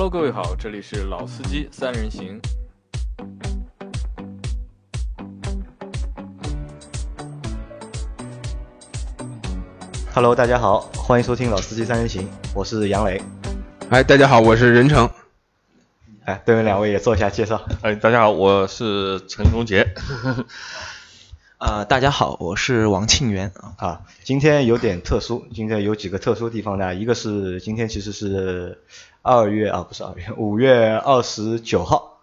[0.00, 2.40] Hello，各位好，这里是老司机三人行。
[10.14, 12.22] Hello，大家好，欢迎收听《老司机三人行》，
[12.54, 13.20] 我是杨磊。
[13.90, 15.10] 哎，大家好，我是任成。
[16.26, 17.60] 哎，对面两位也做一下介绍。
[17.82, 19.84] 哎，大家好，我是陈忠杰。
[21.58, 23.74] 呃，大家好，我是王庆元啊。
[23.78, 26.94] 啊，今天有点特殊，今天有几个特殊地方呢？
[26.94, 28.78] 一个是今天其实是
[29.22, 32.20] 二月啊，不是二月，五月二十九号，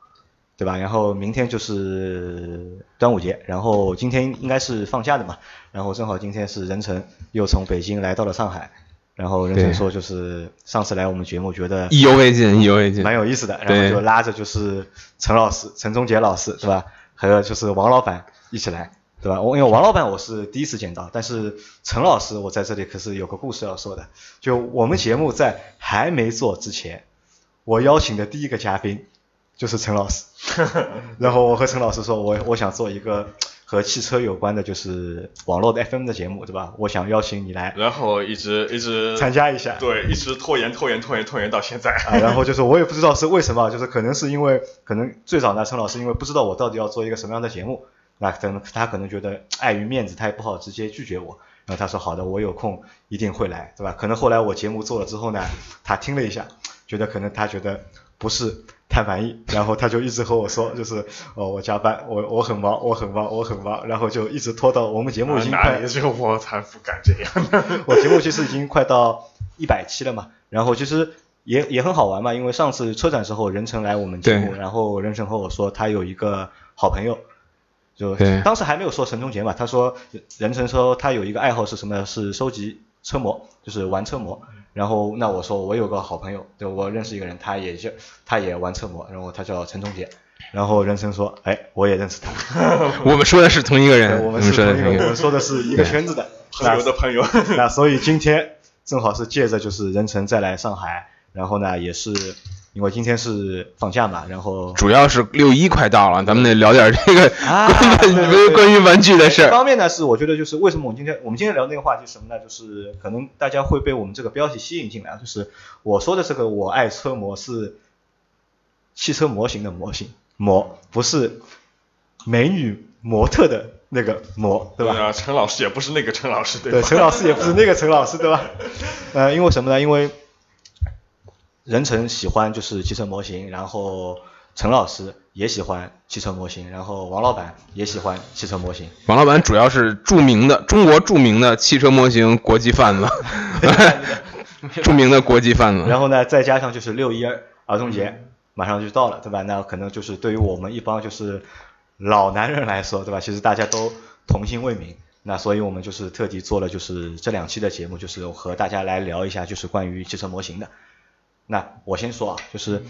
[0.55, 0.77] 对吧？
[0.77, 5.37] 然后明天就是端午节，然后今天应该是放假的嘛。
[5.73, 8.71] 然后正好今天是任晨又从北京来到了上海，
[9.15, 13.03] 然后任晨说就是上次来我们节目觉得意犹未尽，意犹未尽。
[13.03, 14.89] 蛮有意思的，然后就拉着就是
[15.19, 16.85] 陈老师、陈忠杰老师，是吧？
[17.15, 18.91] 还有就是王老板一起来，
[19.25, 19.41] 对吧？
[19.41, 24.05] 我因为王老板我是第一次见到，但是陈老师我在这里可是有个故事要说的。
[24.39, 27.05] 就我们节目在还没做之前，
[27.63, 29.07] 我邀请的第一个嘉宾
[29.57, 30.25] 就是陈老师，
[31.17, 33.29] 然后我和陈老师说，我我想做一个
[33.65, 36.75] 和汽车有关的，就是网络的 FM 的节目，对吧？
[36.77, 39.75] 我想邀请你来然后一直一直参加一下。
[39.79, 41.89] 对，一直拖延拖延拖延拖延到现在。
[41.95, 47.85] 啊，然后就是 我也不知道是为什么，就是可能是因为可能最早呢，陈老师因为不知道我到底要做一个什么样的节目，
[48.17, 53.95] 那可能他可能觉得碍于面子，他也不好直接拒绝我，然后他说好的，我有空一定会来，对吧？
[53.97, 55.43] 可能后来我节目做了之后呢，
[55.83, 56.45] 他听了一下，
[56.87, 57.81] 觉得可能他觉得
[58.17, 67.31] 不是太满意，然后他就一直和我说，就是哦我加班，我我很忙，我很忙，我很忙，然后就一直拖到我们节目已经哪快里只有我才不敢这样。
[67.85, 69.27] 我节目其实已经快到
[69.57, 71.13] 一百期了嘛，然后其实
[71.43, 77.19] 也也很好玩嘛，因为上次车展时候任晨来我们节目，然后任晨和我说他有一个好朋友，
[77.95, 79.95] 就当时还没有说陈忠杰嘛，他说
[80.37, 82.05] 任晨说他有一个爱好是什么呢？
[82.05, 84.41] 是收集车模，就是玩车模。
[84.73, 87.89] 然后那我说我有个好朋友，就我认识一个人，他也就
[88.25, 90.09] 他也玩车模，然后他叫陈忠杰。
[90.51, 92.31] 然后任晨说，哎，我也认识他，
[93.05, 95.03] 我们说的是同一个人，我们们是同一个，说的是同一个人。
[95.03, 97.25] 我们说的是一个圈子的朋友的朋友。
[97.55, 98.51] 那所以今天
[98.83, 102.11] 正好是借着就是任晨再来上海，然后呢也是
[102.75, 109.49] 因为今天是放假嘛，然后主要是六一快到了，咱们得聊点这个啊关于对对对关于玩具的事一。
[109.49, 112.37] 方面呢是我觉得就是为什么我们今天我们今天聊那个话题是什么呢？
[112.43, 115.49] 就是可能大家会被我们这个标题吸引进来，就是
[115.83, 117.77] 我说的这个我爱车模是
[118.93, 121.39] 汽车模型的模型模，不是
[122.25, 124.95] 美女模特的那个模，对吧？
[124.95, 128.41] 啊，陈老师也不是那个陈老师，对对，陈老师也不是那个陈老师，对吧？
[129.15, 129.79] 呃，因为什么呢？
[129.79, 130.09] 因为
[131.65, 134.19] 任晨喜欢就是汽车模型，然后
[134.53, 138.87] 陈老师也喜欢汽车模型，然后王老板也喜欢汽车模型。
[139.07, 143.07] 王老板主要是著名的中国著名的汽车模型国际贩子，
[144.83, 145.89] 著名的国际贩子。
[145.89, 149.41] 然后呢，再加上就是六一儿童节马上就到了，对吧？
[149.41, 151.43] 那可能就是对于我们一帮就是
[151.97, 153.19] 老男人来说，对吧？
[153.19, 153.91] 其实大家都
[154.27, 154.95] 童心未泯。
[155.23, 160.69] 那所以我们就是特地做了就是这两期的节目，就是和大家来聊一下就是关于汽车模型的。
[161.47, 162.83] 那我先说啊，就是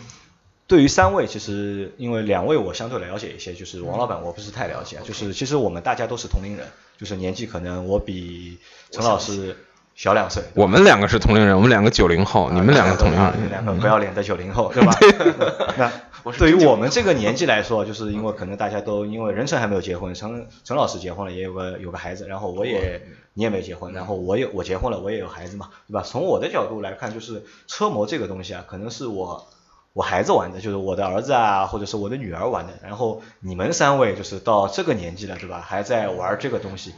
[0.67, 6.65] 对于三位，其实因为两位我相对了解一些，就是王老板我不是太了解，啊就是其实我们大家都是同龄人，
[6.97, 8.57] 就是年纪可能我比
[8.91, 9.57] 陈老师
[9.95, 13.63] 小两岁，我们两个是同龄人，我们两个九零后，你们两个同龄啊你们人。
[13.63, 14.97] 两个不要脸的九零后， 对吧？
[15.77, 15.91] 那
[16.34, 23.02] 对于我们这个年纪 来说，就是因为可能大家都因为任晨还没有结婚，陈陈老师结婚了，也有个有个孩子，然后我也
[23.34, 26.02] 你也没结婚，然后我也我结婚了，我也有孩子嘛，对吧？
[26.02, 29.47] 从我的角度来看，就是车模这个东西啊，可能是我
[29.94, 35.62] 我孩子玩的，就是我的儿子啊，或者是我的女儿玩的，然后你们三位就是到这个年纪了，对吧？
[35.62, 36.94] 还在玩这个东西，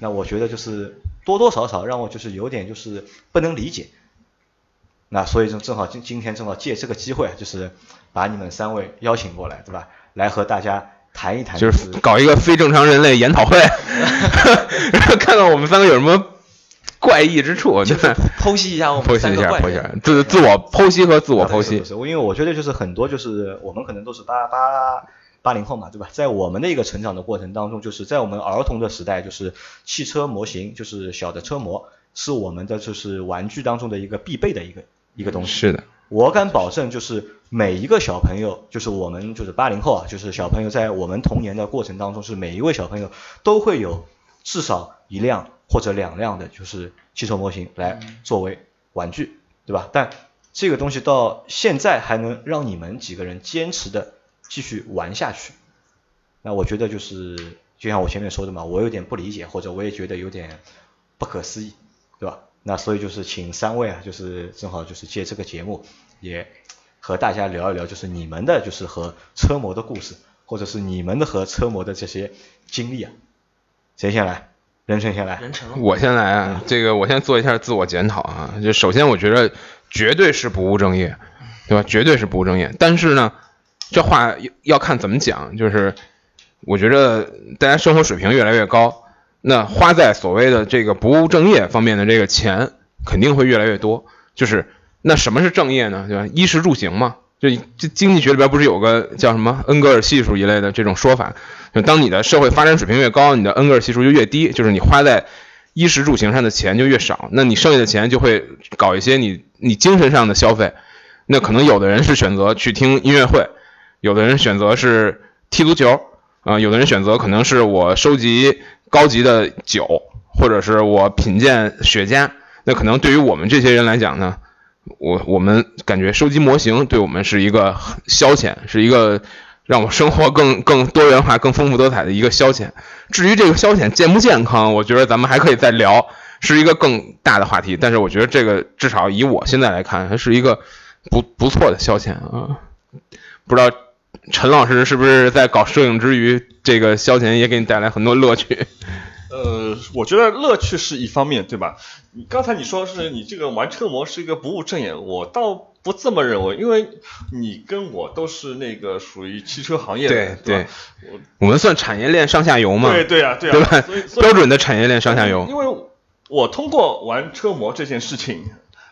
[0.00, 3.86] 那我觉得就是多多少少让我就是有点就是不能理解。
[5.14, 7.70] 那所以就正好今今天正好借这个机会，就是
[8.14, 9.88] 把你们三位邀请过来，对吧？
[10.14, 13.58] 来和大家谈一谈，就是是搞一个非正常人类研讨会，
[14.90, 16.28] 然后看看我们三个有什么
[16.98, 20.00] 怪异之处，就就是是剖析一下我们剖析一下，三个怪剖析一下人。
[20.02, 21.84] 自自我剖析和自我剖析不。
[21.84, 25.04] 是，因为我觉得就是很多就是我们可能都是八八
[25.42, 26.08] 八零后嘛，对吧？
[26.10, 29.52] 在我们的一个成长的过程当中，就是在我们儿童的时代，就是
[29.84, 34.82] 汽车模型，就是小的车模，是我们的就是玩具当中的一个必备的一个
[35.14, 35.52] 一个东西。
[35.52, 43.10] 是的，我敢保证，就是每一个小朋友，就是我们就是八零后啊，就是小朋友在我们童年的过程当中，是每一位小朋友
[43.42, 44.06] 都会有
[44.42, 48.58] 至少一辆或者两辆的，就是汽车模型来作为
[48.92, 49.88] 玩具，对吧？
[49.92, 50.10] 但
[50.52, 54.12] 这个东西到现在还能让你们几个人坚持的
[54.48, 55.54] 继续玩下去，
[56.42, 60.60] 那我觉得就是就像我前面说的嘛，我有点不理解，或者我也觉得有点
[61.16, 61.72] 不可思议，
[62.22, 62.38] 对吧？
[62.62, 65.84] 那所以就是请三位啊，就是正好就是借这个节目，
[66.20, 66.46] 也
[67.00, 70.14] 和大家聊一聊，就是你们的就是和车模的故事，
[70.46, 72.30] 或者是你们的和车模的这些
[72.70, 73.10] 经历啊。
[73.96, 74.50] 谁先来？
[74.86, 75.40] 任晨先来。
[75.40, 76.62] 任晨，我先来啊。
[76.64, 78.54] 这个我先做一下自我检讨啊。
[78.62, 79.50] 就首先，我觉得
[79.90, 81.16] 绝对是不务正业，
[81.66, 81.82] 对吧？
[81.82, 82.72] 绝对是不务正业。
[82.78, 83.32] 但是呢，
[83.90, 85.56] 这话要看怎么讲。
[85.56, 85.92] 就是
[86.60, 87.28] 我觉得
[87.58, 89.01] 大家生活水平越来越高，
[89.42, 92.70] 那花在所谓的这个不务正业方面的这个钱
[93.04, 94.06] 肯定会越来越多。
[94.34, 94.70] 就是
[95.02, 96.06] 那什么是正业呢？
[96.08, 96.26] 对吧？
[96.32, 97.16] 衣食住行嘛。
[97.40, 101.34] 就这经济学里边不是有个叫什么恩格尔系数一类的这种说法？
[101.74, 105.26] 就当你的社会发展水平越高，你的恩格尔系数就越低，就是你花在
[105.72, 108.44] 衣食住行上的钱就越少，那你剩下的钱就会
[108.76, 110.72] 搞一些你你精神上的消费。
[111.26, 113.48] 那可能有的人是选择去听音乐会，
[114.00, 116.00] 有的人选择是踢足球，
[116.42, 118.60] 啊，有的人选择可能是我收集
[118.92, 122.28] 高级的酒，或者是我品鉴雪茄。
[122.64, 124.36] 那可能对于我们这些人来讲呢？
[124.98, 129.22] 我我们感觉收集模型对我们是一个消遣，是一个
[129.64, 132.70] 让我生活更 更多元化、更丰富多彩的一个消遣。
[133.10, 136.06] 至于这个消遣健不健康，我觉得咱们还可以再聊，
[136.40, 137.78] 是一个更大的话题。
[137.80, 140.58] 但是我觉得这个至少以我现在来看，还是一个
[141.10, 142.58] 不 不错的消遣啊。
[143.46, 143.74] 不知道
[144.32, 148.66] 陈老师是不是在搞摄影之余，这个消遣也给你带来很多乐趣？
[149.30, 151.76] 呃，我觉得乐趣是一方面，对吧？
[152.12, 156.88] 你刚才你说是你这个玩车模是一个不务正业，我倒不这么认为，因为
[157.32, 160.66] 你跟我都是那个属于汽车行业的，对对，
[161.10, 164.20] 我我们算产业链上下游嘛，对对啊，对啊，对吧？
[164.20, 165.46] 标准的产业链上下游。
[165.48, 165.66] 因为
[166.28, 168.44] 我通过玩车模这件事情，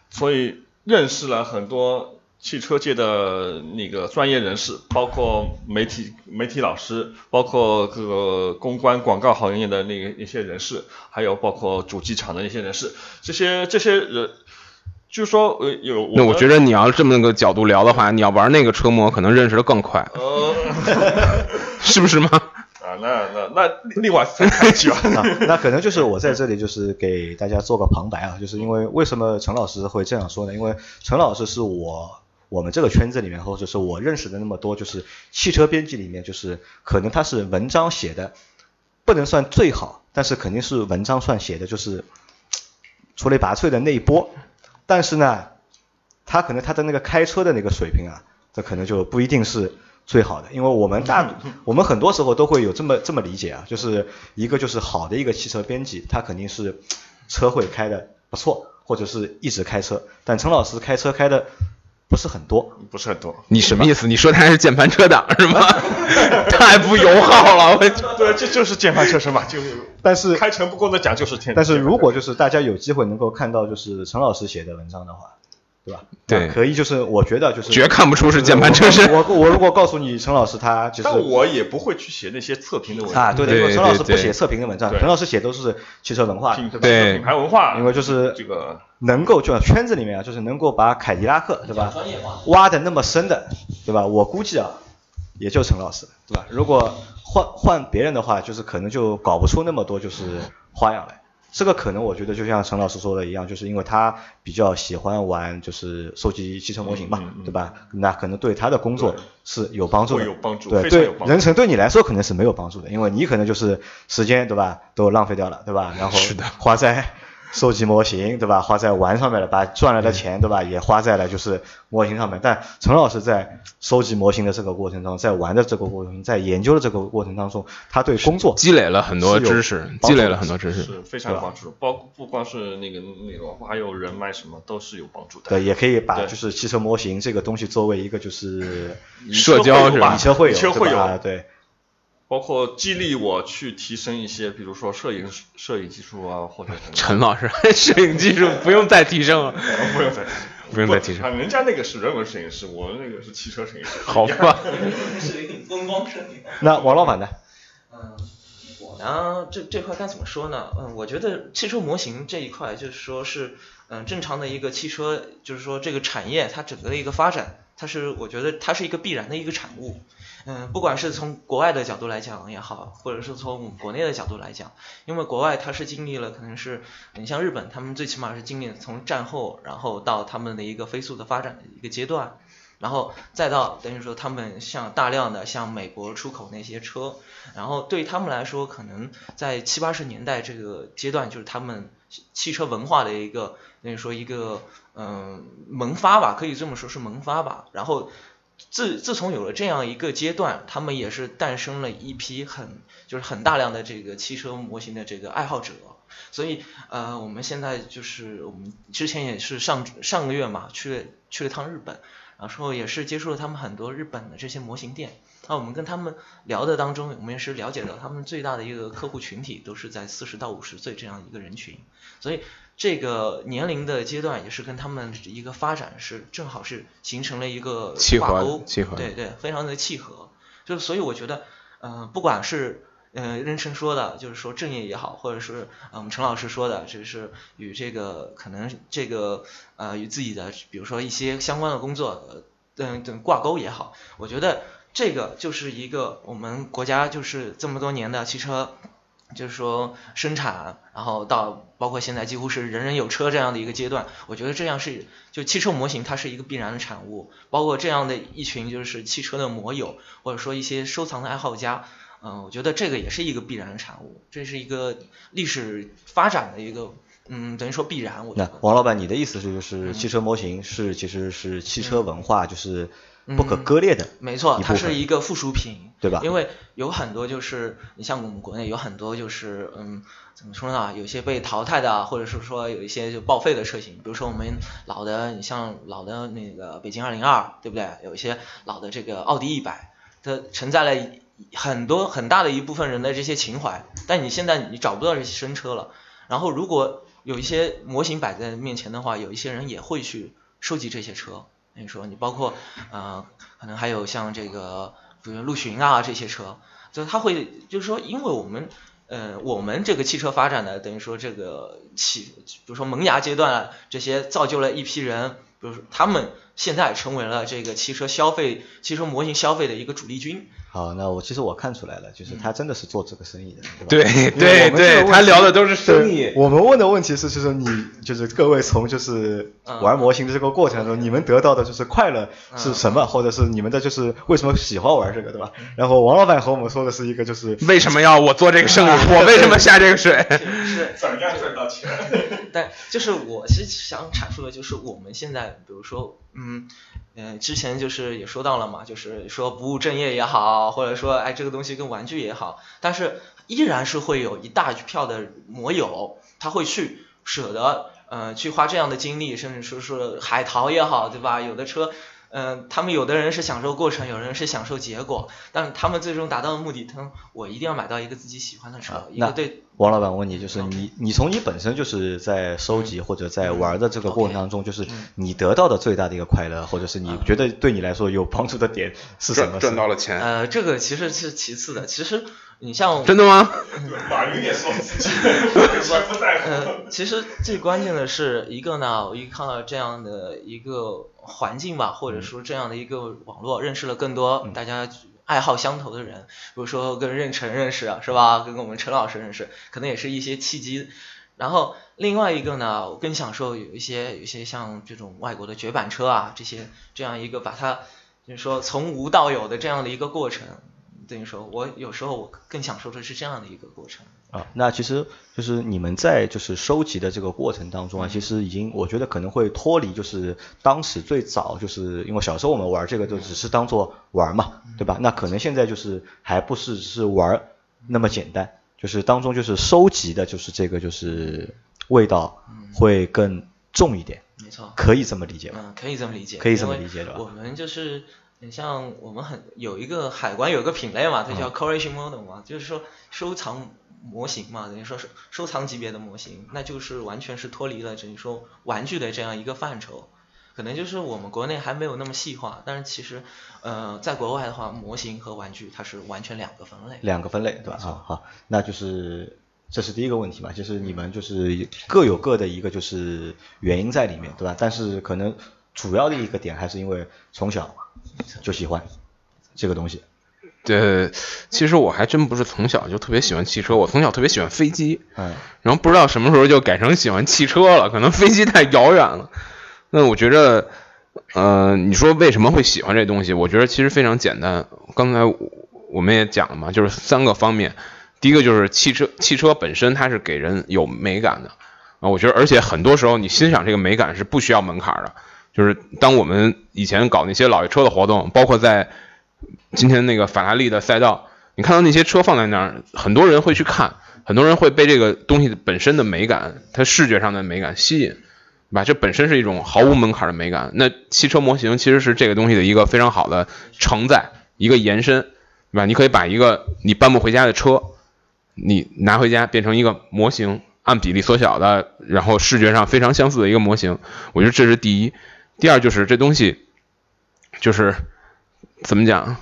[0.09, 2.17] 所以认识了很多。
[2.43, 14.31] 汽车界的那个专业人士，包括媒体媒体老师，包括各个公关广告行业的那个一些人士，还有包括主机厂的一些人士，这些这些人，
[15.11, 16.09] 就是说呃有。
[16.15, 20.11] 那我觉得你要这么个角度聊的话，你要玩那个车模，可能认识的更快。
[20.15, 20.55] 呃，
[21.83, 22.31] 是不是吗？
[22.33, 23.71] 啊，那那那
[24.01, 24.97] 另外再开启吧。
[25.47, 30.55] 那可能就是我在这里就是给大家做个旁白啊，就是因为为什么陈老师会这样说呢？
[30.55, 32.17] 因为陈老师是我。
[32.51, 38.35] 我们这个圈子里面，或者是我认识的那么多，就是汽车编辑里面，就是可能他是文章写的
[39.05, 42.05] 不能算最好，但是肯定是文章算写的就是
[43.15, 44.35] 出类拔萃的那一波。
[44.85, 45.47] 但是呢，
[46.27, 49.73] 他可能他的那个开车的那个水平啊，这可能就不一定是
[50.05, 50.53] 最好的。
[50.53, 56.81] 因为我们大 我们很多时候都会有这么这么理解啊，就是一个就是好的一个汽车编辑，他肯定是
[57.29, 60.03] 车会开的不错，或者是一直开车。
[60.25, 61.47] 但陈老师开车开的。
[62.11, 63.37] 不是很多，不是很多。
[63.47, 64.09] 你什么意思？
[64.09, 65.61] 你说他是键盘车党 是吗？
[66.51, 67.79] 太不友好了，我。
[67.79, 69.61] 对，这就是键盘车身嘛，就。
[70.03, 71.55] 但是开诚布公的讲，就是天。
[71.55, 75.21] 但是如果就是大家有机会能够看到就是陈老师写的文章的话。
[75.85, 76.03] 对吧？
[76.27, 79.11] 对，可以，就是我觉得就是，绝看不出是键盘车身。
[79.13, 83.33] 我我如果告诉你陈老师他，就是，但我也不会去写那些测评的文章啊。
[83.33, 87.77] 对对，陈老师不写测评的文章，陈老师写都是汽车文化，对品牌文化。
[87.79, 91.93] 因为就是这个能够就圈子里面啊，就是能够把凯迪拉克对吧，
[92.47, 93.49] 挖的那么深的
[93.87, 94.07] 对吧？
[94.07, 94.71] 我估计啊，
[95.39, 96.47] 也就陈老师对吧？
[96.51, 96.95] 如果
[97.25, 100.41] 换换别人的话，就是可能就搞不出那么多就是
[100.73, 101.20] 花样来。
[101.53, 107.75] 这个可能我觉得就像陈老师说的一样，就是因为他比较喜欢玩，就是收集汽车模型嘛，对吧？
[107.93, 109.15] 那可能对他的工作
[109.45, 110.25] 是有帮助的。
[110.25, 115.95] 有帮助，对对，人成对你来说可能是没有帮助的，因为你可能就是时间对吧都浪费掉了，对吧？
[115.99, 116.19] 然后
[116.59, 117.15] 花在。
[117.53, 118.61] 收集模型，对吧？
[118.61, 120.63] 花在玩上面了，把赚来的钱，对吧？
[120.63, 122.39] 也花在了就是模型上面。
[122.43, 131.75] 但陈老师在收集模型的这个过程中，在玩的这个过程，在研究的这个过程当中，他对工作积累了很多知识，积累了很多知识，是非常有帮助。
[131.79, 135.49] 包不光是那个内容，还有人脉什么都是有帮助的。
[135.49, 138.97] 对，也可以把就是汽车模型这个东西作为一个就是
[139.33, 140.17] 社交是吧？
[140.17, 141.45] 车会有，会有，对。
[142.31, 149.51] 包括激励我去提升一些，比如说摄影摄影技术啊，或者陈老师， 摄影技术不用再提升了，
[149.97, 150.25] 不用再
[150.71, 151.37] 不用再提升。
[151.37, 153.99] 人家那个是人文摄影师，我那个是汽车摄影师。
[154.05, 154.61] 好吧。
[155.19, 156.45] 摄影风光摄影。
[156.63, 157.29] 那王老板呢？
[157.93, 158.17] 嗯，
[158.79, 160.71] 我呢，这这块该怎么说呢？
[160.79, 163.57] 嗯，我觉得汽车模型这一块，就是说是
[163.89, 170.01] 嗯正常的一个汽车，就是说这个产业它整个的一个发展，它是我觉得它是一个必然的一个产物。
[170.01, 174.73] 嗯，嗯不管是从国外的角度来讲也好，或者是从我们国内的角度来讲，
[175.05, 176.83] 因为国外它是经历了，可能是
[177.15, 182.39] 你像日本，他们最起码是经历从战后，然后到他们的一个飞速的发展的一个阶段。
[182.79, 187.17] 然后再到等于说他们像大量的向美国出口那些车，
[187.55, 191.93] 然后对他们来说，可能在七八十年代这个阶段，就是他们
[192.33, 194.63] 汽车文化的一个等于说一个
[194.95, 197.67] 嗯萌发吧，可以这么说是萌发吧。
[197.73, 198.11] 然后
[198.71, 205.73] 自自从有了这样一个阶段，他们也是诞生了一批很就是很大量的这个汽车模型的这个爱好者。
[206.33, 212.01] 所以呃，我们现在就是我们之前也是上上个月嘛，去了去了趟日本，
[212.39, 215.13] 然后也是接触了他们很多日本的这些模型店。
[215.49, 216.15] 那我们跟他们
[216.45, 221.79] 聊的当中，我们也是了解到他们最大的一个客户群体都是在四十到五十岁这样一个人群。
[222.21, 222.43] 所以
[222.81, 230.31] 这个年龄的阶段也是跟他们一个发展是正好是形成了一个挂钩，契合，对对，非常的契合。
[230.65, 231.45] 就所以我觉得，
[231.81, 239.45] 呃，不管是嗯，任晨说的，就是说正业也好，或者是嗯陈老师说的，就是与这个可能这个
[239.77, 242.45] 呃与自己的，比如说一些相关的工作，
[242.75, 244.63] 等等挂钩也好，我觉得
[244.95, 248.75] 这个就是一个我们国家就是这么多年的汽车，
[249.35, 261.85] 就是说生产，然后到包括现在几乎是人人有车这样的一个阶段，我觉得这样是就汽车模型它是一个必然的产物，包括这样的一群就是汽车的摩友，或者说一些收藏的爱好家。
[262.23, 264.99] 嗯，我觉得这个也是一个必然的产物，这是一个
[265.31, 266.93] 历史发展的一个，
[267.29, 268.27] 嗯，等于说必然。
[268.27, 272.91] 我那王老板，你的意思是，就是汽车模型是其实是汽车文化就是
[273.27, 276.21] 不可割裂的，没错，它是一个附属品，对吧？
[276.25, 280.03] 因为有很多就是你像我们国内有很多就是嗯，
[280.35, 280.95] 怎么说呢？
[280.97, 287.89] 有些被淘汰的，或者是说有一些就报废的车型，比如说我们老的，你像老的那个北京二零二，对不对？
[288.05, 291.11] 有一些老的这个奥迪一百，它承载了。
[291.55, 295.89] 很多很大的一部分人的这些情怀，但你现在你找不到这些新车了。
[296.29, 301.47] 然后如果有一些模型摆在面前的话，有一些人也会去收集这些车。
[301.81, 302.55] 你说你包括
[302.91, 303.27] 呃，
[303.59, 306.59] 可能还有像这个比如陆巡啊这些车，
[306.93, 308.69] 就他会就是说，因为我们
[309.07, 320.49] 呃我们这个汽车发展的等于说这个起，比如说萌芽阶段啊，这些造就了一批人，比如说他们现在成为了这个汽车消费、汽车模型消费的一个主力军。
[320.73, 324.11] 好，那我其实我看出来了，就是他真的是做这个生意的，对吧？
[324.13, 326.33] 对对对，他聊的都是生意。
[326.37, 327.67] 我们问的问题是，就是你，
[328.05, 335.51] 就是各位从就是玩模型的这个过程中，你们得到的就是快乐是什么，或者是你们的就是为什么喜欢玩这个，对吧？
[335.75, 340.25] 然后王老板和我们说的是一个就是为什么要我做这个生意， 我为什么下这个水？
[340.65, 341.91] 是怎样赚到钱？
[342.53, 346.69] 但就是我其实想阐述的就是我们现在，比如说，嗯。
[347.17, 361.41] 嗯，之前就是也说到了嘛，就是说不务正业也好，或者说哎这个东西跟玩具也好，但是依然是会有一大票的摩友，他会去舍得呃去花这样的精力，甚至说是海淘也好，对吧？
[361.41, 361.93] 有的车。
[362.33, 369.09] 嗯，他们有的人是享受过程，有人是享受结果，但他们最终达到的目的，他我一定要买到一个自己喜欢的车。
[369.11, 379.59] 一个对王老板问你，就是你你从你本身就是在收集或者在玩的这个过程当中，就是你得到的最大的一个快乐，或者是你觉得对你来说有帮助的点是什么？
[379.59, 380.21] 赚到了钱。
[380.21, 382.25] 呃，这个其实是其次的，其实。
[382.63, 383.51] 你像真的吗？
[384.11, 386.51] 马云也说自己不在乎。
[386.51, 394.87] 呃， 其实最关键的是一个呢，我一看到这样的一个环境吧，或者说这样的一个网络，认识了更多大家
[395.31, 398.41] 爱好相投的人，比如说跟任晨认识是吧？
[398.41, 400.91] 跟我们陈老师认识，可能也是一些契机。
[401.37, 407.79] 然后另外一个呢，我更享受有一些有一些像这种外国的绝版车啊，这些这样一个把它
[408.27, 410.49] 就是说从无到有的这样的一个过程。
[411.07, 414.47] 等于说，我有时候我更享受的是这样的一个过程啊。
[414.55, 415.07] 那其实
[415.37, 424.99] 就是你们在就是收集的这个过程当中啊，其实已经我觉得可能会脱离就是当时最早就是因为小时候我们玩这个就只是当做玩嘛，对吧？
[425.01, 427.43] 那可能现在就是还不是是玩
[427.87, 431.55] 那么简单，就是当中就是收集的就是这个就是
[431.89, 432.43] 味道
[432.75, 434.23] 会更重一点。
[434.43, 435.59] 没错，可以这么理解吗？
[435.65, 437.17] 嗯，可以这么理解，可以这么理解的。
[437.19, 438.05] 我们就是。
[438.43, 443.69] 你像我们很有一个海关有个品类嘛，它叫 collection model 嘛，就是说收藏
[444.03, 450.09] 模型嘛，等于说是收藏级别的模型，那就是完全是脱离了等于说玩具的这样一个范畴，
[450.55, 453.23] 可能就是我们国内还没有那么细化，但是其实
[453.63, 456.99] 呃在国外的话，模型和玩具它是完全两个分类。
[457.03, 457.79] 两个分类对吧？
[457.83, 459.39] 啊好，那就是
[459.71, 464.57] 这是第一个问题嘛，就是你们就是各有各的一个就是原因在里面对吧？
[464.59, 465.37] 但是可能
[465.75, 467.77] 主要的一个点还是因为从小。
[468.43, 468.83] 就喜欢
[469.55, 470.03] 这个东西，
[470.63, 471.11] 对，
[471.49, 479.31] 其实我还真不是从小就特别喜欢汽车，我从小特别喜欢飞机，嗯，然后不知道什么时候就改成喜欢汽车了，可能飞机太遥远了。
[479.89, 480.69] 那我觉着，
[481.33, 483.33] 呃，你说为什么会喜欢这东西？
[483.33, 484.67] 我觉得其实非常简单。
[484.95, 485.21] 刚才
[485.91, 487.75] 我们也讲了嘛，就是三个方面。
[488.21, 491.51] 第一个就是汽车，汽车本身它是给人有美感的
[492.01, 492.11] 啊。
[492.11, 495.15] 我觉得，而且很多时候你欣赏这个美感是不需要门槛的。
[495.55, 498.91] 就是当我们以前搞那些老爷车的活动，包括在
[499.73, 508.17] 今天那个法拉利的赛道，你看到那些车放在那儿，很多人会去看，很多人会被这个东西本身的美感，它视觉上的美感吸引。
[508.73, 508.85] 对吧？
[508.85, 510.71] 这本身是一种毫无门槛的美感。
[510.75, 515.23] 那汽车模型其实是这个东西的一个非常好的承载，一个延伸，
[515.73, 515.87] 对吧？
[515.87, 517.83] 你可以把一个你搬不回家的车，
[518.55, 523.99] 你拿回家变成一个模型，按比例缩小的，然后视觉上非常相似的一个模型。
[524.35, 525.13] 我觉得这是第一。
[525.59, 526.61] 第二就是这东西，
[527.61, 527.97] 就是
[528.83, 529.37] 怎么讲，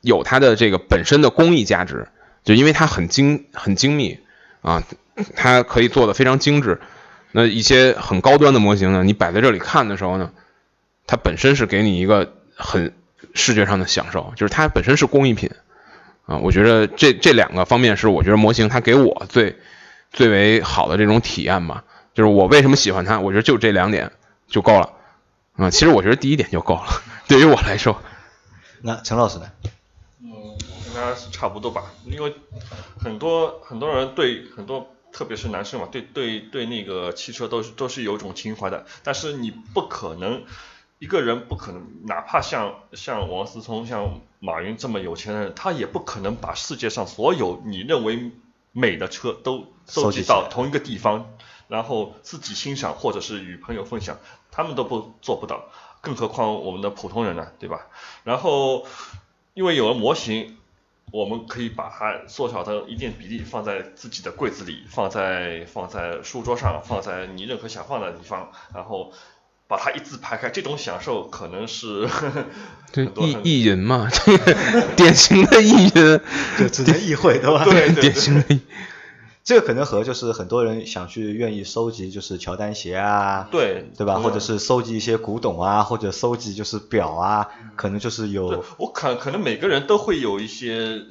[0.00, 2.08] 有它的这个本身的工艺价值，
[2.44, 4.18] 就因为它很精很精密
[4.62, 4.82] 啊，
[5.36, 6.80] 它可以做的非常精致。
[7.30, 10.32] 那一些很高端的模型呢，你摆在这里看的时候呢，
[11.06, 12.92] 它本身是给你一个很
[13.34, 15.50] 视觉上的享受，就是它本身是工艺品
[16.26, 16.36] 啊。
[16.38, 19.56] 我觉得这这两个方面是我觉得模型它给我最
[20.10, 21.84] 最为好的这种体验吧。
[22.14, 24.12] 就是我为什么喜欢它，我觉得就这两点
[24.46, 24.90] 就够了
[25.56, 25.70] 啊。
[25.70, 28.00] 其实我觉得第一点就够了，对于我来说。
[28.80, 29.50] 那陈老师呢？
[30.20, 32.34] 嗯，应该是差不多吧，因为
[32.98, 34.88] 很多很多人对很多。
[35.14, 38.86] 特别是男生嘛，对对对，那个汽车都是都是有种情怀的。
[39.02, 40.42] 但是你不可能
[41.00, 48.30] 一个人不可能，哪怕像像王思聪、像马云这么有钱的人，他也不可能把世界上所有你认为
[48.72, 51.30] 美的车都收集到同一个地方，
[51.68, 54.18] 然后自己欣赏或者是与朋友分享，
[54.52, 55.64] 他们都不做不到，
[56.00, 57.88] 更何况我们的普通人呢，对吧？
[58.22, 58.86] 然后
[59.54, 60.58] 因为有了模型。
[61.10, 69.12] 我们可以把它缩小到一定比例，放在自己的柜子里，放在放在书桌上，放在你任何想放的地方，然后
[69.68, 70.48] 把它一字排开。
[70.48, 72.08] 这种享受可能是
[72.92, 74.08] 对意意淫嘛，
[74.96, 76.20] 典型的意淫，
[76.58, 77.62] 就只能意会对吧？
[77.66, 78.60] 对，典型的。
[79.44, 84.20] 这个可能和就是很多人想去愿意收集就是乔丹鞋啊，对对吧？
[84.20, 88.64] 或者是收集一些古董啊，或者收集就是表啊，可能就是有。
[88.78, 91.02] 我可可能每个人都会有一些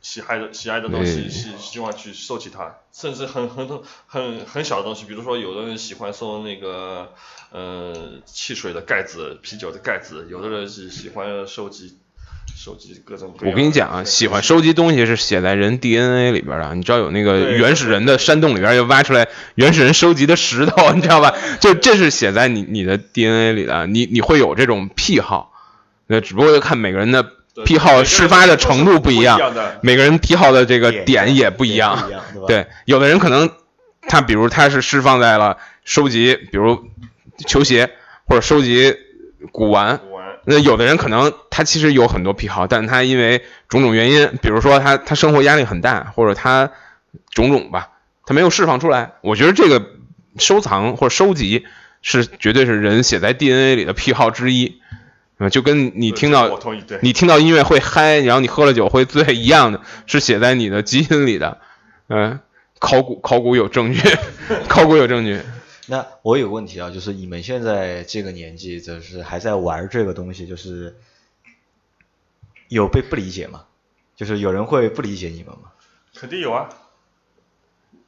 [0.00, 7.08] 喜爱的喜爱的东西，希希望去收集它，甚至很很多很很小的东西，比如说有的人喜欢收那个
[7.50, 11.96] 呃汽水的盖子、啤酒的盖子，有的人是喜欢收集。
[12.56, 16.74] 收集各种各我跟你讲啊，喜欢收集东西是写在人 DNA 里边的。
[16.74, 21.34] 你知道有那个原始人的山洞里边又挖出来原始人收集的石头，你知道吧？
[21.60, 23.86] 就这是写在你你的 DNA 里的。
[23.88, 25.52] 你你会有这种癖好，
[26.06, 27.26] 那只不过看每个人的
[27.64, 29.40] 癖好事发的程度不一样，
[29.80, 32.10] 每个人癖好的这个点也不一样。
[32.46, 33.50] 对，有的人可能
[34.08, 36.84] 他比如他是释放在了收集，比如
[37.46, 37.90] 球鞋
[38.26, 38.94] 或者收集
[39.50, 40.00] 古玩。
[40.44, 46.70] 那有的人可能他其实有很多癖好，但他因为种种原因，比如说他他生活压力很大，或者他
[47.30, 47.90] 种种吧，
[48.26, 49.12] 他没有释放出来。
[49.20, 49.84] 我觉得这个
[50.38, 51.64] 收藏或者收集
[52.02, 54.80] 是绝对是人写在 DNA 里的癖好之一，
[55.38, 56.58] 嗯，就跟你听到
[57.02, 61.58] 你听到音乐会嗨，然后你喝了酒会醉一样的，是写在你的基因里的。
[62.08, 62.40] 嗯，
[62.80, 64.00] 考古考古有证据，
[64.68, 65.40] 考古有证据。
[65.86, 70.96] 那我有个问题啊，就是你们现在这个年纪，就是还在玩这个东西，就是
[72.68, 73.64] 有被不理解吗？
[74.14, 75.72] 就是有人会不理解你们吗？
[76.14, 76.68] 肯定有啊，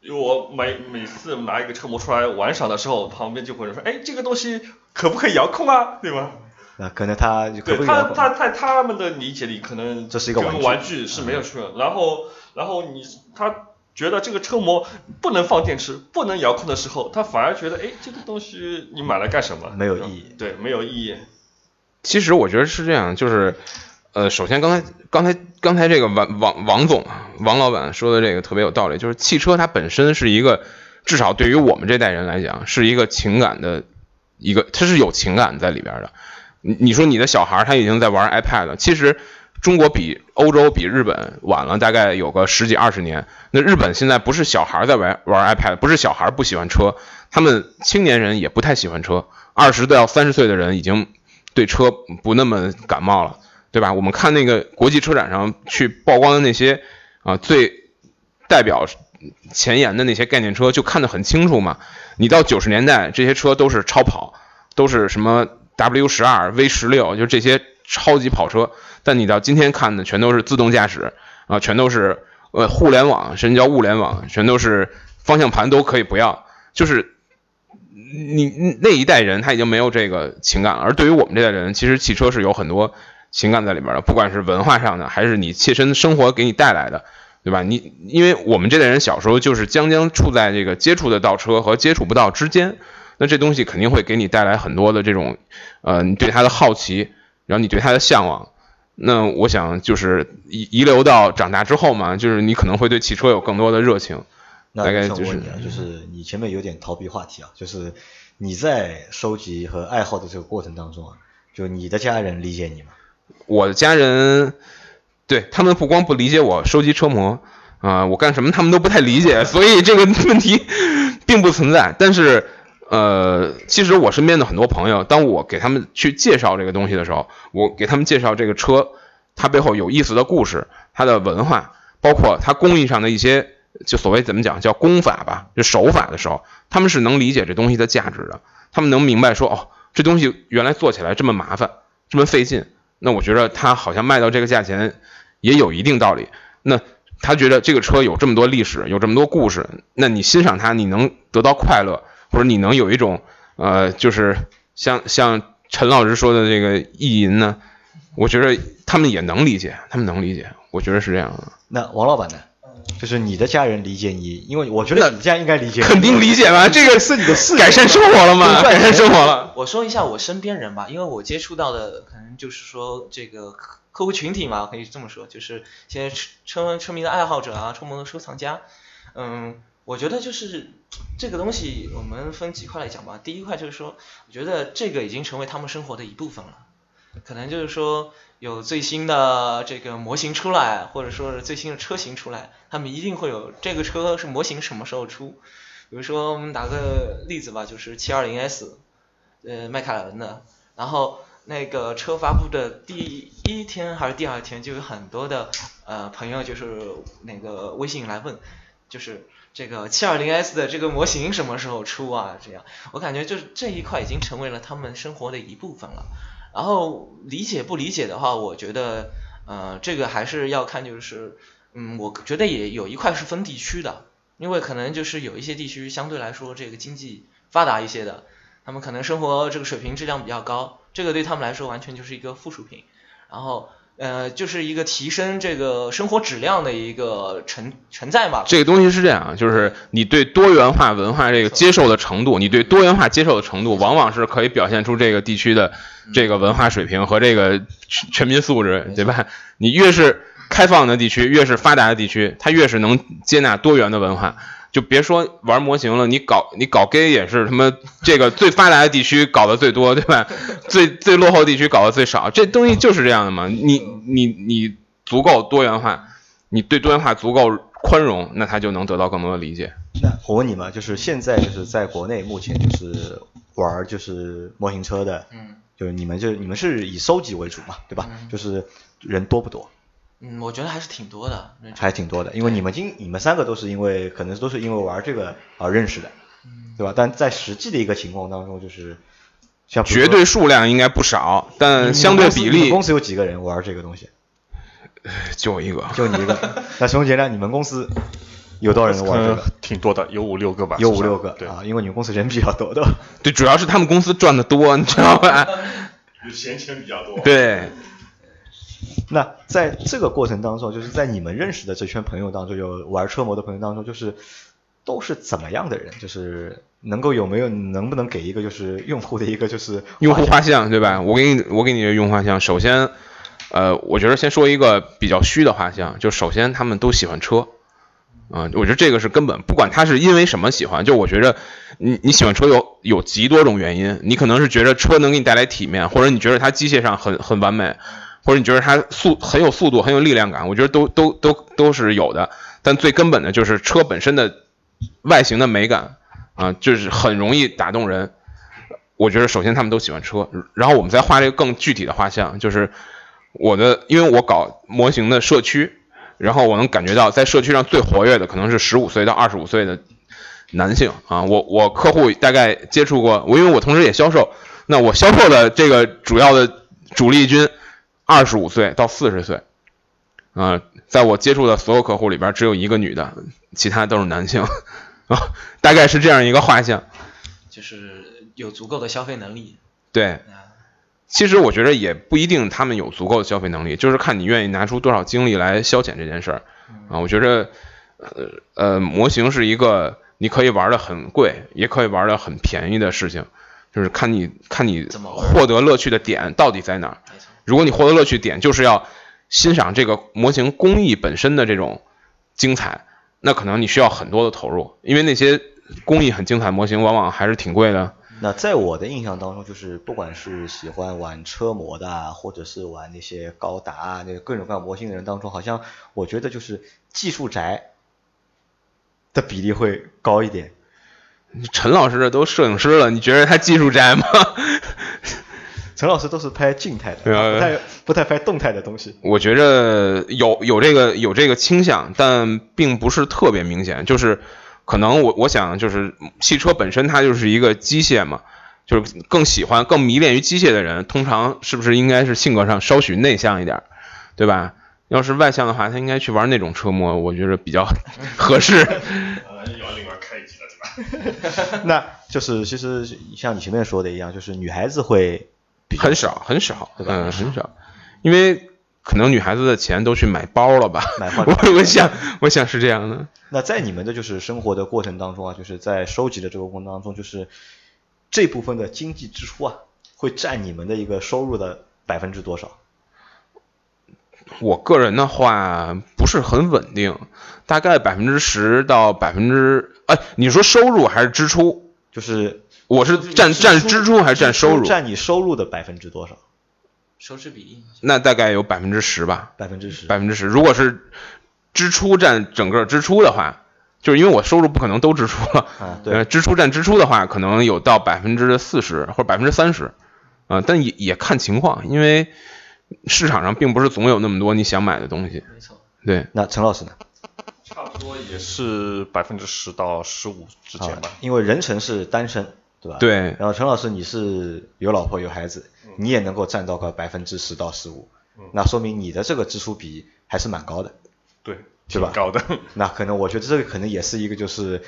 [0.00, 4.60] 因为我每每次拿一个车模出来玩耍的时候，旁边就会人说，哎，这个东西
[4.92, 5.98] 可不可以遥控啊？
[6.00, 6.30] 对吗？
[6.76, 11.68] 那可能他对他他在他们的理解里，可能这是一个玩具是没有区别。
[11.76, 13.02] 然后然后你
[13.34, 13.68] 他。
[13.94, 14.86] 觉得这个车模
[15.20, 19.70] 不能放电池、不能遥控的时候，他反而觉得，哎，这个东西你买来干什么？
[19.76, 20.34] 没有意义。
[20.36, 21.14] 对，没有意义。
[22.02, 23.54] 其实我觉得是这样，就是，
[24.12, 27.06] 呃，首先刚才刚才刚才这个王王王总
[27.38, 30.64] 王老板说的这个特别有道理，就是汽车它本身是一个，
[31.04, 33.84] 至少对于我们这代人来讲，是一个情感的
[34.38, 36.10] 一个，它是有情感在里边的。
[36.62, 39.18] 你你说你的小孩他已经在玩 iPad，了其实。
[39.64, 43.26] 中国比欧洲比日本晚了大概有个十几二十年。
[43.50, 46.96] 那日本现在不是小孩在玩玩 iPad，不是小孩不喜欢车，
[47.30, 49.26] 他们青年人也不太喜欢车。
[49.54, 51.06] 二十到三十岁的人已经
[51.54, 51.90] 对车
[52.22, 53.38] 不那么感冒了，
[53.72, 53.94] 对吧？
[53.94, 56.82] 我们看那个国际车展上去曝光的那些
[57.22, 57.72] 啊最
[58.46, 58.84] 代表
[59.50, 61.78] 前沿的那些概念车，就看得很清楚嘛。
[62.18, 64.34] 你到九十年代，这些车都是超跑，
[64.74, 65.46] 都是什么
[65.76, 68.70] W 十二、V 十六，就这些超级跑车。
[69.04, 71.12] 但你到今天看的全都是自动驾驶
[71.46, 72.18] 啊，全都是
[72.50, 74.88] 呃互联网，甚至叫物联网，全都是
[75.22, 77.14] 方向盘都可以不要，就是
[77.92, 82.94] 你那一代人他已经没有这个情感了，而对于我们这代人，其实汽车是有很多
[83.30, 87.04] 情感在里边的，不管是文化上的，还是你切身生活给你带来的，
[87.42, 87.62] 对吧？
[87.62, 92.76] 你因为我们这代人小时候就是将将处在这个接触得到车和接触不到之间，
[93.18, 95.36] 那这东西肯定会给你带来很多的这种，
[95.82, 97.10] 呃，你对它的好奇，
[97.46, 98.48] 然后你对它的向往。
[98.96, 104.22] 那我想就是遗遗留到长大之后嘛，就是你可能会对汽车有更多的热情。
[104.72, 107.92] 那大概就是我想问你啊，就是你前面有点逃避话题啊，就是
[108.38, 111.14] 你在收集和爱好的这个过程当中啊，
[111.54, 112.88] 就你的家人理解你吗？
[113.46, 114.52] 我的家人，
[115.26, 117.40] 对他们不光不理解我收集车模
[117.80, 120.64] 啊、我干什么他们都不太理解，所以这个问题
[121.26, 121.94] 并不存在。
[121.98, 122.48] 但是，
[122.88, 128.88] 呃，其实我身边的很多朋友，当我给他们去介绍这个东西的时候，我给他们介绍这个车，
[129.34, 133.48] 它背后有意思的故事，它的文化，包括它工艺上的一些，
[133.86, 141.70] 就所谓怎么讲叫功法吧，就手法的时候，他们是能理解这东西的价值的，他们能明白说，哦，这东西原来做起来这么麻烦，
[142.08, 142.66] 这么费劲，
[142.98, 144.94] 那我觉得它好像卖到这个价钱
[145.40, 146.28] 也有一定道理。
[146.62, 146.80] 那
[147.20, 152.02] 他觉得这个车有这么多历史，有这么多故事，那你欣赏它，你能得到快乐，
[152.34, 153.22] 或者你能有一种
[153.54, 154.36] 呃，就是
[154.74, 157.56] 像像陈老师说的这个意淫呢，
[158.16, 162.36] 我觉得他们也能理解，他们能理解，我觉得是这样的，那王老板呢？
[163.00, 166.68] 就是你的家人理解你，因为我觉得你家应该理解，肯定理解吧？
[166.68, 168.62] 这个是你的事改善生活了吗？
[168.62, 169.52] 改善生活了。
[169.56, 178.60] 我说一下我身边人吧，因为我接触到的可能就是说这个客客户群体嘛，可以这么说，就是现在车车车迷的爱好者啊，车模的收藏家。
[179.14, 180.70] 嗯，我觉得就是
[181.18, 183.20] 这个东西，我们分几块来讲吧。
[183.22, 186.58] 第一块就是说，我觉得这个已经成为他们生活的一部分了。
[187.24, 195.38] 可能就是说有最新的这个模型出来，或者说是最新的车型出来，他们一定会有这个车是模型什么时候出。
[195.90, 198.70] 比如说我们打个例子吧，就是 720S，
[199.44, 200.44] 呃，迈凯伦的，
[200.74, 205.50] 然后那个车发布的第一天还是第二天，就有很多的
[205.84, 206.80] 呃朋友就是
[207.22, 208.40] 那个微信来问，
[208.88, 212.36] 就是这个 720S 的这个模型什么时候出啊？
[212.44, 216.06] 这样，我感觉就是这一块已经成为了他们生活的一部分了。
[216.52, 219.12] 然后理解不理解的话，我觉得
[219.46, 221.38] 呃这个还是要看就是，
[221.72, 224.04] 嗯，我觉得也有一块是分地区的。
[224.36, 228.24] 因为可能就是有一些地区相对来说这个经济发达一些的，
[228.64, 232.82] 他们可能生活这个水平质量比较高，这个对他们来说完全就是一个附属品，
[233.30, 238.42] 然后呃就是一个提升这个生活质量的一个存存在嘛。
[238.46, 245.72] 这个东西是这样，就是你对多元化文化这个接受的程度，你对多元化接受的程度，往往是可以表现出这个地区的
[246.12, 249.26] 这个文化水平和这个全全民素质，对吧？
[249.58, 254.36] 你越是开放的地区，越是发达的地区，它越是能接纳多元的文化。
[254.74, 260.26] 就别说玩模型了，你搞你搞 gay 也是他妈这个最发达的地区搞的最多，对吧？
[260.68, 263.46] 最最落后地区搞的最少，这东西就是这样的嘛。
[263.46, 264.74] 你你你
[265.06, 266.08] 足够多元化，
[266.48, 269.72] 你对多元化足够宽容，那他就能得到更多的理解。
[270.02, 273.22] 那我问你嘛，就是现在就是在国内目前就是
[273.54, 278.08] 玩就是模型车的，嗯就是你们就你们是以收集为主嘛，对吧？
[278.10, 278.66] 嗯就是
[279.00, 279.70] 人多不多？
[280.26, 281.52] 嗯，我觉得还是挺多的。
[281.76, 286.10] 还挺多的，因为你们今你们三个都是因为可能都是因为玩这个而认识的，
[286.78, 286.92] 对吧？
[286.96, 288.96] 但在实际的一个情况当中，就是
[289.68, 294.08] 像绝对数量应该不少，但相对比例公司你们公司有几个人玩这个东西？
[295.36, 295.84] 就我一个。
[295.94, 296.38] 就你一个。
[296.80, 297.28] 那熊姐呢？
[297.28, 297.88] 你们公司
[298.60, 299.44] 有多少人玩这呃个？
[299.60, 302.82] 挺多的，有五六个吧，有五六个对，啊，因为你们公司人比较多的。
[303.22, 305.46] 对，主要是他们公司赚的多，你知道吧？
[306.24, 307.18] 有闲钱比较多。
[307.20, 307.68] 对，
[309.10, 314.14] 那在这个过程当中，就是在你们认识的这圈朋友当中，有玩车模的朋友当中，就是
[314.84, 315.92] 都是怎么样的人？
[316.00, 321.00] 就是能够有没有能不能给一个就是用户的一个就是 用户画像，对吧？
[321.00, 322.90] 我给你，我给你的用户画像，首先，
[323.50, 327.48] 呃，我觉得先说一个比较虚的画像，就首先他们都喜欢车，
[328.30, 331.36] 啊、我觉得这个是根本，不管他是因为什么喜欢，就我觉得
[331.78, 337.76] 你你喜欢车有有极多种原因，你可能是觉得车能给你带来体面，或者你觉得它机械上很很完美，
[338.24, 342.30] 或者你觉得它速很有速度，很有力量感，我觉得都都都都是有的。
[342.62, 344.34] 但最根本的就是车本身的
[345.02, 345.96] 外形的美感
[346.34, 348.12] 啊、就是很容易打动人。
[348.96, 352.70] 我觉得首先他们都喜欢车，然后我们再画这个更具体的画像，就是
[353.32, 355.72] 我的，因为我搞模型的社区，
[356.16, 359.80] 然后我能感觉到在社区上最活跃的可能是十五岁到二十五岁的
[360.52, 364.30] 男性啊，我我客户大概接触过，我因为我同时也销售，
[364.66, 366.50] 那我销售的这个主要的
[366.94, 367.48] 主力军
[368.06, 369.42] 二十五岁到四十岁，
[370.34, 373.14] 啊，在我接触的所有客户里边只有一个女的，
[373.54, 374.42] 其他都是男性
[375.08, 376.84] 啊，大概是这样一个画像。
[377.48, 379.56] 就是有足够的消费能力。
[379.92, 380.20] 对，
[381.06, 386.42] 其实我觉得也不一定他们有足够的消费能力，就是看你愿意拿出多少精力来消遣这件事儿
[386.88, 386.98] 啊。
[386.98, 387.48] 我觉得，
[387.98, 393.24] 呃呃，模型是一个你可以玩的很贵，也可以玩的很便宜的事情，
[393.72, 394.88] 就是看你看你
[395.32, 396.98] 获得乐趣的点到底在哪儿。
[397.44, 398.86] 如果你获得乐趣点就是要
[399.28, 401.82] 欣赏这个模型工艺本身的这种
[402.34, 402.86] 精彩，
[403.20, 405.40] 那可能你需要很多的投入，因为那些
[405.84, 407.94] 工艺很精彩的模型往往还是挺贵的。
[408.20, 415.62] 那在我的印象当中，就是不管是喜欢玩车模的，或者是玩那些高达啊，那各种各样模型的人当中，好像
[415.94, 417.70] 我觉得就是技术宅
[419.12, 420.52] 的比例会高一点。
[421.52, 424.06] 陈老师这都摄影师了，你觉得他技术宅吗？
[425.76, 428.96] 陈老师都是拍静态的，不太不太拍动态的东西。
[429.02, 434.20] 我觉着有有这个有这个倾向，但并不是特别明显，就是。
[434.66, 438.22] 可能我我想就是汽车本身它就是一个机械嘛，
[438.64, 443.62] 就是更喜欢更迷恋于机械的人，通常是不是应该是性格上稍许内向一点，
[444.16, 444.54] 对吧？
[444.88, 447.68] 要是外向的话，他应该去玩那种车模，我觉得比较
[448.16, 448.56] 合适。
[448.56, 450.48] 呃，要另外开一集了，
[451.20, 451.20] 对
[451.52, 451.60] 吧？
[451.64, 455.28] 那就是其实像你前面说的一样，就是女孩子会
[455.76, 456.94] 很少很少，对吧？
[456.94, 457.50] 嗯，很少，
[458.02, 458.50] 因为。
[458.86, 460.84] 可能女孩子的钱都去买包了吧？
[461.00, 463.06] 买我我想我想是这样的。
[463.30, 467.26] 那在你们的就是生活的过程当中啊，就是在收集的这个过程当中，就是
[468.10, 469.54] 这部分的经济支出啊，
[469.96, 472.58] 会占你们的一个收入的百分之多少？
[474.40, 476.98] 我个人的话不是很稳定，
[477.46, 481.72] 大概百分之十到百分之哎，你说收入还是支出？
[481.90, 484.64] 就是我是占占支出还是占收入？
[484.64, 486.16] 占你收入的百分之多少？
[486.98, 489.32] 收支比例，那大概有百分之十吧。
[489.36, 490.26] 百分之十，百分之十。
[490.26, 490.90] 如果是
[491.52, 493.42] 支出占整个支出的话，
[493.82, 499.72] 就是因为我收入不可能都支出了，啊，对，支出占支出的话，可能有到百分之四十或者百分之三十，
[500.26, 502.08] 啊，但也也看情况，因为
[502.86, 505.22] 市场上并不是总有那么多你想买的东西。
[505.34, 505.60] 没错。
[505.84, 506.70] 对，那陈老师呢？
[507.44, 510.90] 差不多也是百分之十到十五之间吧。
[511.00, 512.26] 因为任成是单身，
[512.64, 512.78] 对吧？
[512.80, 513.14] 对。
[513.18, 515.44] 然后陈老师你是有老婆有孩子。
[515.76, 517.88] 你也能够占到个百分之十到十五，
[518.32, 520.72] 那说明你的这个支出比还是蛮高的，
[521.24, 521.36] 对，
[521.68, 521.90] 对吧？
[521.92, 522.22] 高的。
[522.54, 524.62] 那可能我觉得这个可能也是一个就是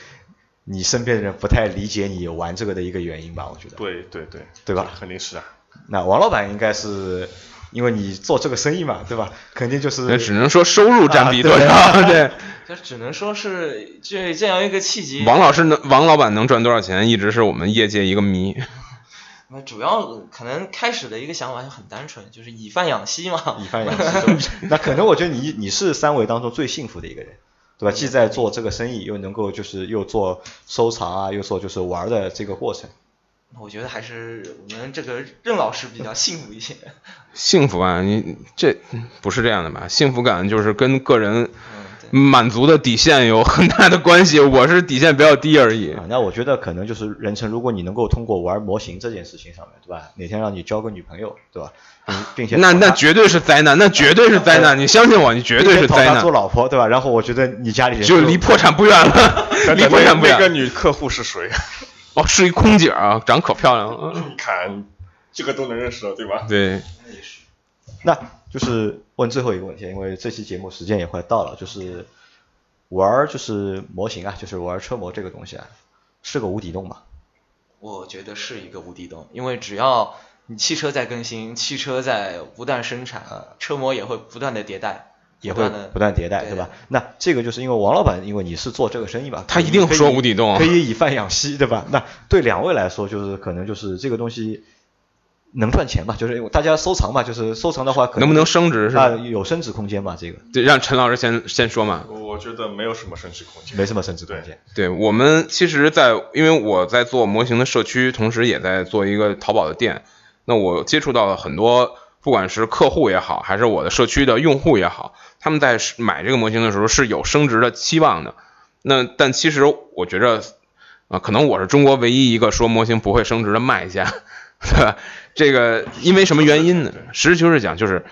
[0.64, 3.76] 你身边的人不太理解你玩这个的一个原因吧，我觉得。
[3.76, 4.90] 对对对，对吧？
[4.98, 5.44] 肯定是啊。
[5.86, 7.28] 那王老板应该是
[7.70, 9.32] 因为你做这个生意嘛，对吧？
[9.54, 10.18] 肯定就是。
[10.18, 12.02] 只能说收入占比多少？
[12.02, 12.32] 对。
[12.66, 15.24] 这只能说是这这样一个契机。
[15.24, 18.56] 王老师能，王老板能赚多少钱，一直是我们业界一个谜。
[19.48, 23.58] 那主要可能开始的一个想法就很单纯，就是以贩养吸嘛。
[23.60, 27.36] 以贩养吸， 那可能我觉得你你是三维当中最幸福的一个人，
[27.78, 27.92] 对吧？
[27.92, 32.90] 既在做这个生意，又能够就是又做收藏啊，又做就是玩的这个过程。
[33.60, 36.74] 我觉得还是我们这个任老师比较幸福一些。
[37.32, 38.76] 幸福啊，你这
[39.22, 39.86] 不是这样的吧？
[39.86, 41.48] 幸福感就是跟个人。
[42.10, 45.94] 满足的底线有很大的关系，我是底线比较低而已。
[46.08, 50.10] 那我觉得可能就是人称，如果你能够通过玩模型这件事情上面，对吧？
[50.16, 51.72] 哪天让你交个女朋友，对吧？
[52.36, 56.20] 并且那那绝对是灾难，那绝对是灾难，你相信我，你绝对是灾难。
[56.20, 56.86] 做老婆，对吧？
[56.86, 60.36] 然后我觉得你家里人就离破产不远了， 离破产不远。
[60.38, 61.50] 那个女客户是谁？
[62.14, 64.12] 哦，是一空姐啊，长可漂亮了。
[64.14, 64.84] 你看，
[65.32, 66.46] 这个都能认识了，对吧？
[66.48, 66.80] 对。
[68.04, 68.16] 那
[68.56, 72.06] 就是问最后一个问题，因为这期节目时间也快到了，就是
[72.88, 75.66] 玩就是模型啊，就是玩车模这个东西啊，
[76.22, 77.02] 是个无底洞吗？
[77.80, 80.14] 我觉得是一个无底洞，因为只要
[80.46, 86.70] 你汽车在更新，汽车在不断生产，车模也会不断的迭代，也会不断迭代，对吧？
[86.88, 91.84] 那这个就是因为王老板，因为你是做这个生意吧，他一定说无底洞，可以以贩养吸，对吧？
[91.90, 94.64] 那对两位来说，就是可能就是这个东西。
[95.58, 96.14] 能赚钱嘛？
[96.16, 99.08] 就是大家收藏嘛，就是收藏的话，能不能升值是吧？
[99.08, 100.14] 有升值空间嘛？
[100.20, 102.04] 这个对，让陈老师先先说嘛。
[102.08, 104.58] 我觉得没有什么升值空间，没什么升值空间。
[104.74, 110.04] 对我们其实，在因为我在做模型的社区，同时也在做一个淘宝的店。
[110.44, 118.34] 那我接触到了很多，不管是客户也好，还是我的社区的用户也好，他们在买这个模型的时候是有升值的期望的。
[118.82, 119.64] 那但其实
[119.94, 120.42] 我觉着
[121.08, 124.12] 啊，可能我是中国唯一一个说模型不会升值的卖家。
[124.60, 124.96] 对吧？
[125.34, 126.92] 这个因为什么原因呢？
[127.12, 128.04] 实事求是讲，就是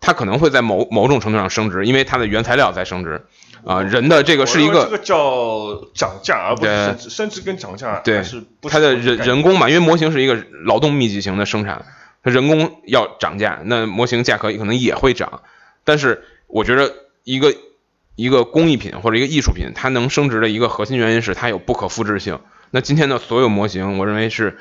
[0.00, 3.24] 它可能会在某某种程度上升值，因为它的原材料在升值
[3.64, 3.82] 啊。
[3.82, 7.10] 人的这个是一个这个叫涨价，而不是升值。
[7.10, 11.84] 升值跟涨价对是它的人人工嘛，因为模型是一个劳动密集型的生产，
[12.22, 15.40] 它人工要涨价，那模型价格可能也会涨。
[15.84, 16.92] 但是我觉得
[17.24, 17.54] 一个
[18.16, 22.40] 一个工艺品或者一个艺术品，它能升值的一个核心原因是它有不可复制性。
[22.70, 24.58] 那今天的所有模型，我认为是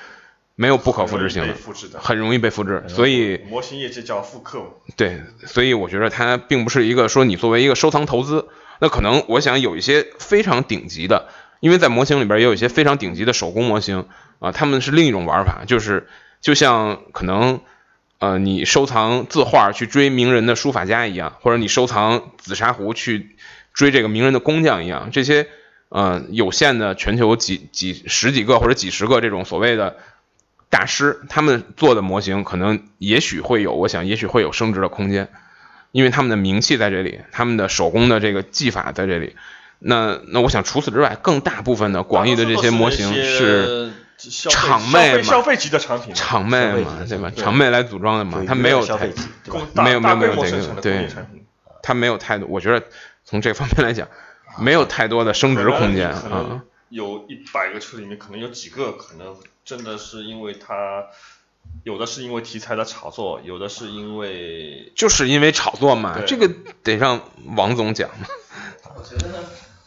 [0.57, 4.61] 没有不可复制性的，很容易被复制，所以模型业界叫复刻。
[4.95, 8.47] 对，所以我觉得它并不是一个说你作为一个收藏投资，
[8.79, 11.27] 那可能我想有一些非常顶级的，
[11.59, 14.07] 因为在模型里边也有一些非常顶级的手工模型
[14.39, 16.07] 啊，他们是另一种玩法，就是
[16.39, 17.59] 就像可能
[18.19, 23.35] 呃你收藏字画去追名人的书法家一样，或者你收藏紫砂壶去
[23.73, 25.47] 追这个名人的工匠一样，这些
[25.89, 29.97] 呃有限的全球几几十几个或者几十个这种所谓的。
[30.69, 35.29] 大师他们做的模型可能也许会有，我想也许会有升值的空间，
[35.91, 39.35] 因为他们的名气在这里，他们的手工的这个技法在这里。
[39.79, 47.31] 那那我想除此之外，更大部分的广义的这些模型是厂卖嘛，消费级的产品，场卖嘛，对吧？
[47.35, 49.07] 厂卖来组装的嘛，它没有太
[49.73, 51.07] 没有没有没有这个对，
[51.83, 52.47] 它没有太多。
[52.47, 52.85] 我觉得
[53.25, 54.07] 从这方面来讲，
[54.57, 56.63] 没有太多的升值空间啊。
[56.89, 61.07] 有一百个车里面，可能有几个可能真的是因为它，
[61.83, 66.49] 有的是因为题材的炒作，有的是因为就是因为炒作嘛，这个
[66.83, 67.21] 得让
[67.57, 68.27] 王总讲嘛。
[68.95, 69.39] 我觉得呢，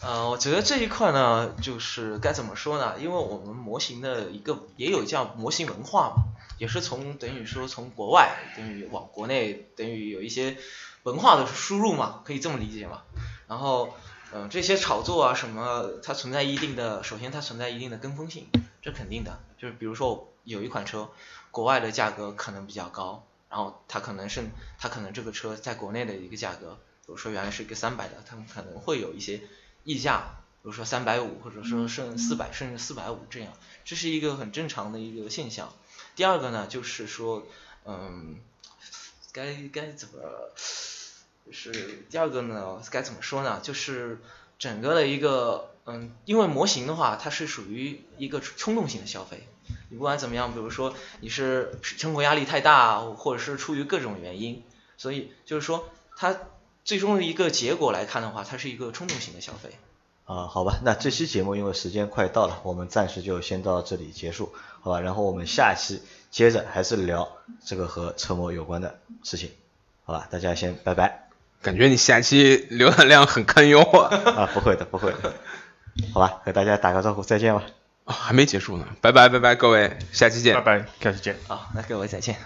[0.03, 2.97] 呃，我觉得这一块呢，就是该怎么说呢？
[2.99, 6.25] 因为我们模型的一个也有叫模型文化嘛，
[6.59, 10.57] 也是从等于说从国外等于往国内等于有一些
[11.05, 13.03] 文化的输入嘛，可以这么理解嘛。
[13.47, 13.95] 然后。
[14.31, 18.47] 嗯，这些炒作啊什么，它存在一定的，首先它存在一定的跟风性，
[18.89, 19.39] 这肯定的。
[19.59, 21.11] 就是比如说有一款车，
[21.51, 24.45] 国外的价格可能比较高，然后它可能是
[24.79, 29.43] 它可能这个车在国内的一个价格，比如说原来是一个三百的，他们可能会有一些
[29.85, 33.53] 溢价，比如说三百五或者说剩四百甚至四百五这样，
[33.85, 35.71] 这是一个很正常的一个现象。
[36.17, 37.47] 第二个呢，就是说，
[37.85, 38.41] 嗯，
[39.33, 40.15] 该该怎么？
[41.47, 43.61] 就是第二个呢，该怎么说呢？
[43.63, 44.19] 就是
[44.59, 49.49] 整个的一个，嗯，因为模型的话，它是属于一个冲动性的消费。
[49.89, 54.63] 你不管怎么样，比如说你是生活压力太大，或者是出于各种原因，
[54.99, 56.37] 所以就是说它
[56.85, 59.71] 最终的一个结果来看的话，它是一个冲动性的消费。
[60.27, 65.01] 啊，好吧，那这期节目因为时间快到了，我们暂时就先到这里结束，好吧？
[65.01, 67.33] 然后我们下期接着还是聊
[67.65, 69.51] 这个和车模有关的事情，
[70.05, 70.29] 好吧？
[70.31, 71.25] 大家先拜拜。
[71.61, 74.15] 感觉你下期浏览量很堪忧啊！
[74.15, 75.35] 啊，不会的，不会的，
[76.13, 77.63] 好吧，和大家打个招呼，再见吧。
[78.05, 80.55] 啊，还没结束呢，拜拜拜拜，各位，下期见。
[80.55, 81.37] 拜拜，下期见。
[81.47, 82.37] 好，那各位再见。